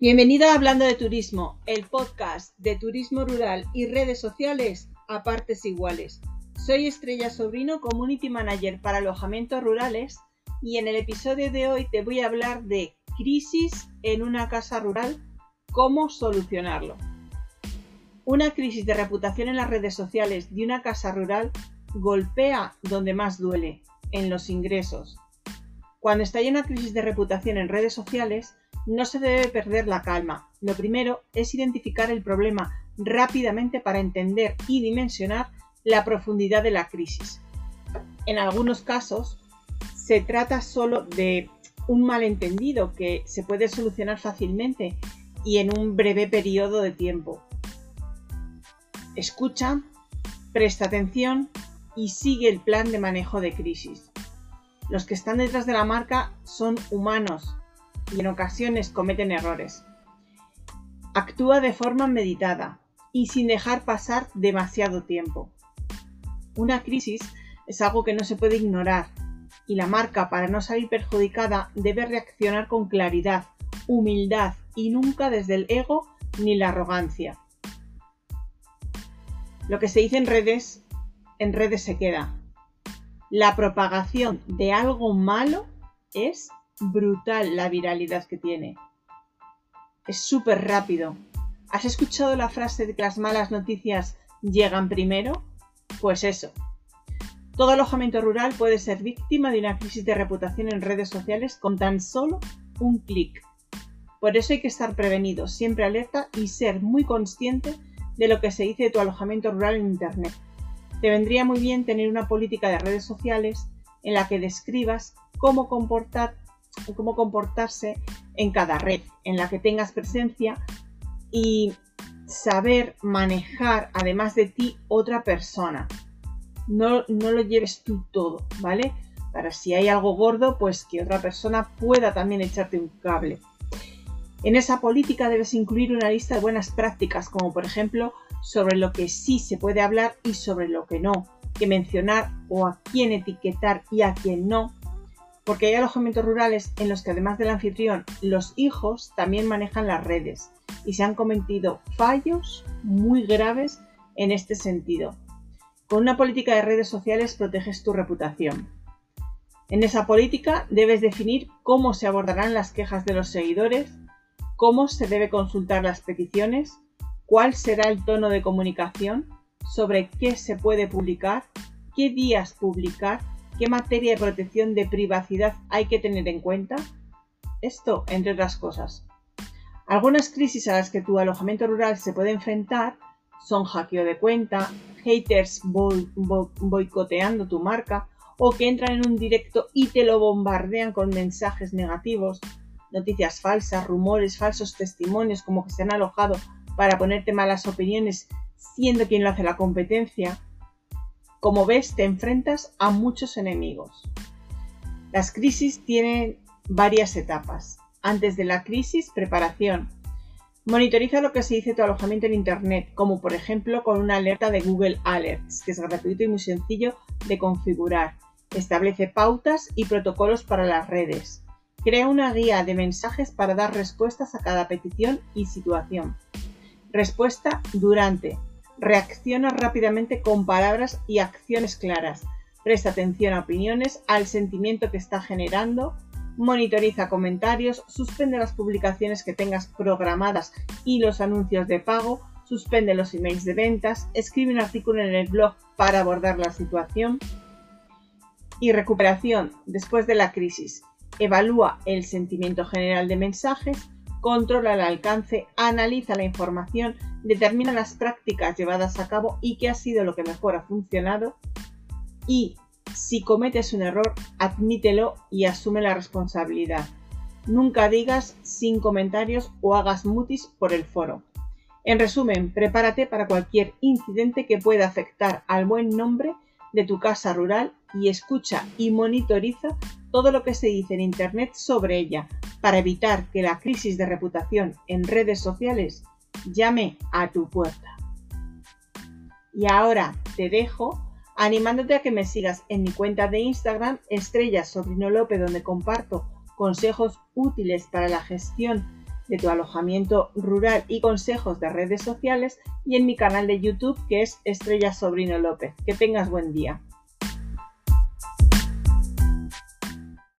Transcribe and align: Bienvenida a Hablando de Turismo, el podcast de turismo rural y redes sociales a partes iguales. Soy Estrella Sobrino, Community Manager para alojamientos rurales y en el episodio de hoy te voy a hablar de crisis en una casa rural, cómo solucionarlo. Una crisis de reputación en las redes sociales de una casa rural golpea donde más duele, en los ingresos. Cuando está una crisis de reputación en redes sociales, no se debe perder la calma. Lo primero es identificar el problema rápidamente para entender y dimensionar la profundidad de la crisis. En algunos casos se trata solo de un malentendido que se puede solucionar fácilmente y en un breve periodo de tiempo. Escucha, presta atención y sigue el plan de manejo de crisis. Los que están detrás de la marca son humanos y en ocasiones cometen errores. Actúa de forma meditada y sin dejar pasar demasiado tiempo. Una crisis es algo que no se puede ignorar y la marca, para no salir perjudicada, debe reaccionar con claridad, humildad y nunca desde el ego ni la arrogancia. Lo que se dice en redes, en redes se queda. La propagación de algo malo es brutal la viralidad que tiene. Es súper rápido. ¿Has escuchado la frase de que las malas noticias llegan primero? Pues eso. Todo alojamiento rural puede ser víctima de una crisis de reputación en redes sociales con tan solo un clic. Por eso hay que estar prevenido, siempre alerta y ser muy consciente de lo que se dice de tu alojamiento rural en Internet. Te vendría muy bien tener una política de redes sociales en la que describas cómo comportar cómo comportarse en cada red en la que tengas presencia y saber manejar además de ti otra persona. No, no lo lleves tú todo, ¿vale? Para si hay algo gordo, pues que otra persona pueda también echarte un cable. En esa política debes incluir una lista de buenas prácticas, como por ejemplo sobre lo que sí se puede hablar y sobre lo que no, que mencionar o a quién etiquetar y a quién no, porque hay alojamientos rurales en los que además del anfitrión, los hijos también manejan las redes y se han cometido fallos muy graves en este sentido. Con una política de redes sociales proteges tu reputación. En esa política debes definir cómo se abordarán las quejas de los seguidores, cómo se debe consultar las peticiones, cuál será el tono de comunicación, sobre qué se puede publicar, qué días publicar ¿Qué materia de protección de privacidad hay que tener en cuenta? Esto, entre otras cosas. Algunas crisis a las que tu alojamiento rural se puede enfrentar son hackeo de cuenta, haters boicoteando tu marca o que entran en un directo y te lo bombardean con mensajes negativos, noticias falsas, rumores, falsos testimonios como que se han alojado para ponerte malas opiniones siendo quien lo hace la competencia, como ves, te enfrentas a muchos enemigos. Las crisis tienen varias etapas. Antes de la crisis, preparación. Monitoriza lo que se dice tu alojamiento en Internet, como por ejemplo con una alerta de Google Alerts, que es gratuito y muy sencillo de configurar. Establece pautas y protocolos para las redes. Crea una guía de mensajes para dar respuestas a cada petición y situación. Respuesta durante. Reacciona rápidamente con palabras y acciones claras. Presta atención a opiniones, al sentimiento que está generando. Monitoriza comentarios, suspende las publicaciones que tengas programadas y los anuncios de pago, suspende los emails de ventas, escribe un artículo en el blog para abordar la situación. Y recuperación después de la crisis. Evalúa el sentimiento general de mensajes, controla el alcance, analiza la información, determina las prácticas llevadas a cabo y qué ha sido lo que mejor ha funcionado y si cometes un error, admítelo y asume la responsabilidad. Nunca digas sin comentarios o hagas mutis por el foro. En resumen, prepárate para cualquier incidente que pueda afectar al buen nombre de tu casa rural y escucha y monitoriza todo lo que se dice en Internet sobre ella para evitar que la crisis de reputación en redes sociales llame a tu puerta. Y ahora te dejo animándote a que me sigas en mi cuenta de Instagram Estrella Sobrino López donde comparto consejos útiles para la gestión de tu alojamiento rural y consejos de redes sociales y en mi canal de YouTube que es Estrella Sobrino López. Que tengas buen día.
Bienvenida 0.00 0.52
a 0.52 0.54
Hablando 0.54 0.86
de 0.86 0.94
Turismo, 0.94 1.60
el 1.66 1.84
podcast 1.84 2.56
de 2.56 2.74
turismo 2.74 3.26
rural 3.26 3.66
y 3.74 3.84
redes 3.84 4.18
sociales 4.18 4.88
a 5.08 5.22
partes 5.22 5.66
iguales. 5.66 6.22
Soy 6.56 6.86
Estrella 6.86 7.28
Sobrino, 7.28 7.82
Community 7.82 8.30
Manager 8.30 8.80
para 8.80 8.96
alojamientos 8.96 9.62
rurales 9.62 10.18
y 10.62 10.78
en 10.78 10.88
el 10.88 10.96
episodio 10.96 11.52
de 11.52 11.68
hoy 11.68 11.86
te 11.92 12.00
voy 12.00 12.20
a 12.20 12.28
hablar 12.28 12.62
de 12.62 12.96
crisis 13.18 13.90
en 14.02 14.22
una 14.22 14.48
casa 14.48 14.80
rural, 14.80 15.22
cómo 15.70 16.08
solucionarlo. 16.08 16.96
Una 18.24 18.52
crisis 18.52 18.86
de 18.86 18.94
reputación 18.94 19.48
en 19.48 19.56
las 19.56 19.68
redes 19.68 19.92
sociales 19.92 20.54
de 20.54 20.64
una 20.64 20.80
casa 20.80 21.12
rural 21.12 21.50
golpea 21.92 22.74
donde 22.80 23.12
más 23.12 23.36
duele, 23.36 23.82
en 24.12 24.30
los 24.30 24.48
ingresos. 24.48 25.18
Cuando 25.98 26.24
está 26.24 26.40
una 26.40 26.62
crisis 26.62 26.94
de 26.94 27.02
reputación 27.02 27.58
en 27.58 27.68
redes 27.68 27.92
sociales, 27.92 28.54
no 28.86 29.04
se 29.04 29.18
debe 29.18 29.48
perder 29.48 29.86
la 29.86 30.02
calma. 30.02 30.48
Lo 30.60 30.74
primero 30.74 31.22
es 31.32 31.54
identificar 31.54 32.10
el 32.10 32.22
problema 32.22 32.72
rápidamente 32.98 33.80
para 33.80 33.98
entender 33.98 34.56
y 34.68 34.82
dimensionar 34.82 35.50
la 35.84 36.04
profundidad 36.04 36.62
de 36.62 36.70
la 36.70 36.88
crisis. 36.88 37.40
En 38.26 38.38
algunos 38.38 38.82
casos 38.82 39.38
se 39.94 40.20
trata 40.20 40.60
solo 40.60 41.02
de 41.02 41.48
un 41.88 42.04
malentendido 42.04 42.92
que 42.92 43.22
se 43.26 43.42
puede 43.42 43.68
solucionar 43.68 44.18
fácilmente 44.18 44.96
y 45.44 45.58
en 45.58 45.76
un 45.76 45.96
breve 45.96 46.28
periodo 46.28 46.82
de 46.82 46.90
tiempo. 46.90 47.42
Escucha, 49.16 49.82
presta 50.52 50.86
atención 50.86 51.48
y 51.96 52.10
sigue 52.10 52.48
el 52.48 52.60
plan 52.60 52.92
de 52.92 52.98
manejo 52.98 53.40
de 53.40 53.52
crisis. 53.52 54.10
Los 54.88 55.06
que 55.06 55.14
están 55.14 55.38
detrás 55.38 55.66
de 55.66 55.72
la 55.72 55.84
marca 55.84 56.32
son 56.44 56.76
humanos 56.90 57.56
y 58.12 58.20
en 58.20 58.26
ocasiones 58.26 58.90
cometen 58.90 59.32
errores. 59.32 59.84
Actúa 61.14 61.60
de 61.60 61.72
forma 61.72 62.06
meditada 62.06 62.80
y 63.12 63.26
sin 63.26 63.46
dejar 63.46 63.84
pasar 63.84 64.28
demasiado 64.34 65.02
tiempo. 65.02 65.50
Una 66.56 66.82
crisis 66.82 67.20
es 67.66 67.80
algo 67.80 68.04
que 68.04 68.14
no 68.14 68.24
se 68.24 68.36
puede 68.36 68.56
ignorar 68.56 69.08
y 69.66 69.76
la 69.76 69.86
marca, 69.86 70.28
para 70.30 70.48
no 70.48 70.60
salir 70.60 70.88
perjudicada, 70.88 71.70
debe 71.74 72.04
reaccionar 72.04 72.66
con 72.66 72.88
claridad, 72.88 73.46
humildad 73.86 74.54
y 74.74 74.90
nunca 74.90 75.30
desde 75.30 75.54
el 75.54 75.66
ego 75.68 76.08
ni 76.38 76.56
la 76.56 76.70
arrogancia. 76.70 77.38
Lo 79.68 79.78
que 79.78 79.86
se 79.86 80.00
dice 80.00 80.16
en 80.16 80.26
redes, 80.26 80.82
en 81.38 81.52
redes 81.52 81.82
se 81.84 81.96
queda. 81.96 82.34
La 83.30 83.54
propagación 83.54 84.40
de 84.48 84.72
algo 84.72 85.14
malo 85.14 85.66
es 86.14 86.50
brutal 86.80 87.56
la 87.56 87.68
viralidad 87.68 88.26
que 88.26 88.38
tiene. 88.38 88.76
Es 90.06 90.18
súper 90.18 90.66
rápido. 90.66 91.16
¿Has 91.70 91.84
escuchado 91.84 92.34
la 92.36 92.48
frase 92.48 92.86
de 92.86 92.96
que 92.96 93.02
las 93.02 93.18
malas 93.18 93.50
noticias 93.50 94.16
llegan 94.42 94.88
primero? 94.88 95.44
Pues 96.00 96.24
eso. 96.24 96.52
Todo 97.56 97.72
alojamiento 97.72 98.20
rural 98.20 98.54
puede 98.56 98.78
ser 98.78 99.02
víctima 99.02 99.50
de 99.50 99.58
una 99.58 99.78
crisis 99.78 100.04
de 100.04 100.14
reputación 100.14 100.72
en 100.72 100.80
redes 100.80 101.10
sociales 101.10 101.56
con 101.56 101.76
tan 101.76 102.00
solo 102.00 102.40
un 102.80 102.98
clic. 102.98 103.42
Por 104.18 104.36
eso 104.36 104.52
hay 104.52 104.60
que 104.60 104.68
estar 104.68 104.94
prevenido, 104.94 105.46
siempre 105.46 105.84
alerta 105.84 106.28
y 106.36 106.48
ser 106.48 106.80
muy 106.80 107.04
consciente 107.04 107.74
de 108.16 108.28
lo 108.28 108.40
que 108.40 108.50
se 108.50 108.64
dice 108.64 108.84
de 108.84 108.90
tu 108.90 109.00
alojamiento 109.00 109.50
rural 109.50 109.76
en 109.76 109.86
Internet. 109.86 110.32
Te 111.00 111.10
vendría 111.10 111.44
muy 111.44 111.60
bien 111.60 111.84
tener 111.84 112.08
una 112.08 112.28
política 112.28 112.68
de 112.68 112.78
redes 112.78 113.04
sociales 113.04 113.66
en 114.02 114.14
la 114.14 114.28
que 114.28 114.38
describas 114.38 115.14
cómo 115.38 115.68
comportar 115.68 116.36
cómo 116.96 117.14
comportarse 117.14 118.00
en 118.36 118.50
cada 118.52 118.78
red 118.78 119.00
en 119.24 119.36
la 119.36 119.48
que 119.48 119.58
tengas 119.58 119.92
presencia 119.92 120.64
y 121.30 121.72
saber 122.26 122.96
manejar 123.02 123.90
además 123.92 124.34
de 124.34 124.46
ti 124.46 124.78
otra 124.88 125.22
persona. 125.24 125.88
No, 126.66 127.04
no 127.08 127.32
lo 127.32 127.42
lleves 127.42 127.82
tú 127.82 128.04
todo, 128.12 128.46
¿vale? 128.60 128.92
Para 129.32 129.50
si 129.50 129.74
hay 129.74 129.88
algo 129.88 130.14
gordo, 130.14 130.58
pues 130.58 130.84
que 130.84 131.02
otra 131.02 131.20
persona 131.20 131.70
pueda 131.76 132.14
también 132.14 132.40
echarte 132.40 132.78
un 132.78 132.88
cable. 132.88 133.40
En 134.42 134.56
esa 134.56 134.80
política 134.80 135.28
debes 135.28 135.52
incluir 135.52 135.92
una 135.92 136.10
lista 136.10 136.36
de 136.36 136.40
buenas 136.40 136.70
prácticas, 136.70 137.28
como 137.28 137.52
por 137.52 137.64
ejemplo 137.64 138.14
sobre 138.42 138.76
lo 138.76 138.92
que 138.92 139.08
sí 139.08 139.38
se 139.38 139.58
puede 139.58 139.82
hablar 139.82 140.14
y 140.22 140.34
sobre 140.34 140.68
lo 140.68 140.86
que 140.86 140.98
no, 140.98 141.26
que 141.58 141.66
mencionar 141.66 142.32
o 142.48 142.66
a 142.66 142.80
quién 142.90 143.12
etiquetar 143.12 143.84
y 143.90 144.02
a 144.02 144.14
quién 144.14 144.48
no, 144.48 144.74
porque 145.44 145.66
hay 145.66 145.74
alojamientos 145.74 146.24
rurales 146.24 146.72
en 146.78 146.88
los 146.88 147.02
que 147.02 147.12
además 147.12 147.38
del 147.38 147.50
anfitrión, 147.50 148.04
los 148.20 148.52
hijos 148.56 149.12
también 149.16 149.46
manejan 149.46 149.86
las 149.86 150.04
redes 150.04 150.50
y 150.84 150.94
se 150.94 151.02
han 151.02 151.14
cometido 151.14 151.80
fallos 151.96 152.64
muy 152.82 153.26
graves 153.26 153.80
en 154.16 154.32
este 154.32 154.54
sentido. 154.54 155.16
Con 155.88 156.02
una 156.02 156.16
política 156.16 156.54
de 156.54 156.62
redes 156.62 156.88
sociales 156.88 157.34
proteges 157.34 157.82
tu 157.82 157.92
reputación. 157.92 158.68
En 159.68 159.82
esa 159.82 160.06
política 160.06 160.66
debes 160.70 161.00
definir 161.00 161.48
cómo 161.62 161.94
se 161.94 162.06
abordarán 162.06 162.54
las 162.54 162.72
quejas 162.72 163.04
de 163.04 163.14
los 163.14 163.28
seguidores, 163.28 163.90
cómo 164.56 164.88
se 164.88 165.06
debe 165.06 165.30
consultar 165.30 165.84
las 165.84 166.00
peticiones, 166.00 166.78
cuál 167.24 167.54
será 167.54 167.88
el 167.88 168.04
tono 168.04 168.28
de 168.28 168.42
comunicación, 168.42 169.28
sobre 169.72 170.10
qué 170.18 170.36
se 170.36 170.56
puede 170.56 170.88
publicar, 170.88 171.44
qué 171.94 172.10
días 172.10 172.54
publicar 172.54 173.20
¿Qué 173.58 173.68
materia 173.68 174.12
de 174.12 174.20
protección 174.20 174.74
de 174.74 174.86
privacidad 174.86 175.54
hay 175.68 175.86
que 175.86 175.98
tener 175.98 176.26
en 176.28 176.40
cuenta? 176.40 176.76
Esto, 177.60 178.04
entre 178.08 178.32
otras 178.32 178.56
cosas. 178.56 179.04
Algunas 179.86 180.28
crisis 180.30 180.68
a 180.68 180.74
las 180.74 180.90
que 180.90 181.02
tu 181.02 181.18
alojamiento 181.18 181.66
rural 181.66 181.98
se 181.98 182.12
puede 182.12 182.30
enfrentar 182.30 182.96
son 183.44 183.64
hackeo 183.64 184.04
de 184.04 184.18
cuenta, 184.18 184.70
haters 185.02 185.62
boicoteando 185.64 187.48
tu 187.48 187.60
marca 187.60 188.08
o 188.38 188.52
que 188.52 188.68
entran 188.68 188.92
en 188.92 189.06
un 189.06 189.16
directo 189.16 189.68
y 189.74 189.88
te 189.88 190.04
lo 190.04 190.18
bombardean 190.18 190.92
con 190.92 191.10
mensajes 191.10 191.72
negativos, 191.72 192.40
noticias 192.90 193.40
falsas, 193.40 193.86
rumores, 193.86 194.38
falsos 194.38 194.74
testimonios 194.76 195.42
como 195.42 195.64
que 195.64 195.70
se 195.70 195.82
han 195.82 195.92
alojado 195.92 196.36
para 196.76 196.96
ponerte 196.96 197.32
malas 197.32 197.66
opiniones 197.66 198.28
siendo 198.56 199.06
quien 199.06 199.24
lo 199.24 199.30
hace 199.30 199.42
la 199.42 199.56
competencia, 199.56 200.38
como 201.40 201.64
ves, 201.64 201.96
te 201.96 202.04
enfrentas 202.04 202.74
a 202.78 202.90
muchos 202.90 203.36
enemigos. 203.38 204.02
Las 205.10 205.32
crisis 205.32 205.84
tienen 205.84 206.38
varias 206.68 207.16
etapas. 207.16 207.78
Antes 208.02 208.36
de 208.36 208.44
la 208.44 208.62
crisis, 208.62 209.10
preparación. 209.14 209.88
Monitoriza 210.66 211.22
lo 211.22 211.32
que 211.32 211.42
se 211.42 211.54
dice 211.54 211.74
tu 211.74 211.82
alojamiento 211.82 212.26
en 212.26 212.34
Internet, 212.34 212.90
como 212.94 213.20
por 213.20 213.32
ejemplo 213.32 213.82
con 213.82 214.00
una 214.00 214.16
alerta 214.16 214.50
de 214.50 214.60
Google 214.60 215.00
Alerts, 215.04 215.62
que 215.64 215.72
es 215.72 215.80
gratuito 215.80 216.22
y 216.22 216.28
muy 216.28 216.38
sencillo 216.38 216.94
de 217.26 217.38
configurar. 217.38 218.16
Establece 218.54 219.08
pautas 219.08 219.68
y 219.74 219.86
protocolos 219.86 220.44
para 220.44 220.66
las 220.66 220.88
redes. 220.88 221.42
Crea 221.82 222.08
una 222.08 222.32
guía 222.34 222.62
de 222.64 222.74
mensajes 222.74 223.30
para 223.30 223.54
dar 223.54 223.74
respuestas 223.74 224.34
a 224.34 224.40
cada 224.40 224.68
petición 224.68 225.20
y 225.34 225.46
situación. 225.46 226.16
Respuesta 226.92 227.62
durante. 227.72 228.38
Reacciona 228.80 229.50
rápidamente 229.50 230.22
con 230.22 230.46
palabras 230.46 231.00
y 231.06 231.18
acciones 231.18 231.76
claras. 231.76 232.22
Presta 232.64 232.90
atención 232.90 233.34
a 233.34 233.40
opiniones, 233.40 234.02
al 234.08 234.26
sentimiento 234.26 234.90
que 234.90 234.96
está 234.96 235.20
generando. 235.20 235.94
Monitoriza 236.38 237.10
comentarios, 237.10 237.84
suspende 237.88 238.38
las 238.38 238.52
publicaciones 238.52 239.22
que 239.22 239.34
tengas 239.34 239.66
programadas 239.66 240.54
y 240.86 240.98
los 240.98 241.20
anuncios 241.20 241.68
de 241.68 241.80
pago, 241.80 242.22
suspende 242.44 242.94
los 242.94 243.12
emails 243.12 243.44
de 243.44 243.52
ventas, 243.52 244.08
escribe 244.14 244.54
un 244.54 244.60
artículo 244.60 245.02
en 245.02 245.14
el 245.14 245.28
blog 245.28 245.56
para 245.76 246.00
abordar 246.00 246.38
la 246.38 246.50
situación. 246.50 247.18
Y 248.60 248.72
recuperación 248.72 249.52
después 249.66 250.06
de 250.06 250.14
la 250.14 250.32
crisis. 250.32 250.82
Evalúa 251.18 251.80
el 251.84 252.04
sentimiento 252.04 252.64
general 252.64 253.08
de 253.08 253.16
mensajes, 253.16 253.90
controla 254.20 254.74
el 254.74 254.80
alcance, 254.80 255.46
analiza 255.56 256.14
la 256.14 256.24
información, 256.24 256.96
determina 257.22 257.72
las 257.72 257.94
prácticas 257.94 258.56
llevadas 258.56 258.98
a 258.98 259.08
cabo 259.08 259.38
y 259.40 259.56
qué 259.56 259.68
ha 259.68 259.74
sido 259.74 260.04
lo 260.04 260.14
que 260.14 260.22
mejor 260.22 260.56
ha 260.56 260.62
funcionado 260.62 261.36
y 262.26 262.56
si 262.94 263.22
cometes 263.22 263.72
un 263.72 263.82
error, 263.82 264.14
admítelo 264.38 265.14
y 265.30 265.44
asume 265.44 265.80
la 265.80 265.94
responsabilidad. 265.94 266.88
Nunca 267.46 267.88
digas 267.88 268.36
sin 268.42 268.80
comentarios 268.80 269.52
o 269.60 269.74
hagas 269.74 270.04
mutis 270.04 270.50
por 270.58 270.72
el 270.72 270.84
foro. 270.84 271.22
En 271.84 271.98
resumen, 271.98 272.52
prepárate 272.52 273.06
para 273.06 273.26
cualquier 273.26 273.72
incidente 273.80 274.46
que 274.46 274.58
pueda 274.58 274.86
afectar 274.86 275.44
al 275.46 275.64
buen 275.64 275.88
nombre 275.88 276.34
de 276.72 276.84
tu 276.84 276.98
casa 277.00 277.32
rural 277.32 277.72
y 277.94 278.08
escucha 278.08 278.66
y 278.76 278.90
monitoriza 278.90 279.76
todo 280.10 280.30
lo 280.30 280.42
que 280.42 280.54
se 280.54 280.66
dice 280.66 280.94
en 280.94 281.00
Internet 281.00 281.54
sobre 281.54 281.98
ella 281.98 282.28
para 282.60 282.78
evitar 282.78 283.30
que 283.30 283.42
la 283.42 283.58
crisis 283.58 283.96
de 283.96 284.06
reputación 284.06 284.74
en 284.86 285.04
redes 285.04 285.40
sociales 285.40 286.04
llame 286.46 286.98
a 287.12 287.30
tu 287.30 287.48
puerta. 287.48 287.96
Y 289.52 289.70
ahora 289.70 290.14
te 290.36 290.48
dejo 290.48 291.00
animándote 291.36 291.94
a 291.94 292.02
que 292.02 292.10
me 292.10 292.24
sigas 292.24 292.64
en 292.68 292.82
mi 292.82 292.90
cuenta 292.90 293.28
de 293.28 293.40
Instagram 293.40 293.98
Estrella 294.10 294.64
Sobrino 294.64 295.10
López 295.10 295.40
donde 295.40 295.62
comparto 295.62 296.26
consejos 296.56 297.18
útiles 297.34 297.88
para 297.90 298.08
la 298.08 298.20
gestión 298.20 298.86
de 299.28 299.38
tu 299.38 299.48
alojamiento 299.48 300.30
rural 300.34 300.84
y 300.88 301.00
consejos 301.00 301.58
de 301.60 301.70
redes 301.70 302.02
sociales 302.02 302.58
y 302.84 302.96
en 302.96 303.06
mi 303.06 303.16
canal 303.16 303.46
de 303.46 303.60
YouTube 303.60 303.98
que 304.08 304.22
es 304.22 304.40
Estrella 304.44 304.92
Sobrino 304.92 305.38
López. 305.38 305.72
Que 305.86 305.94
tengas 305.94 306.28
buen 306.28 306.52
día. 306.52 306.82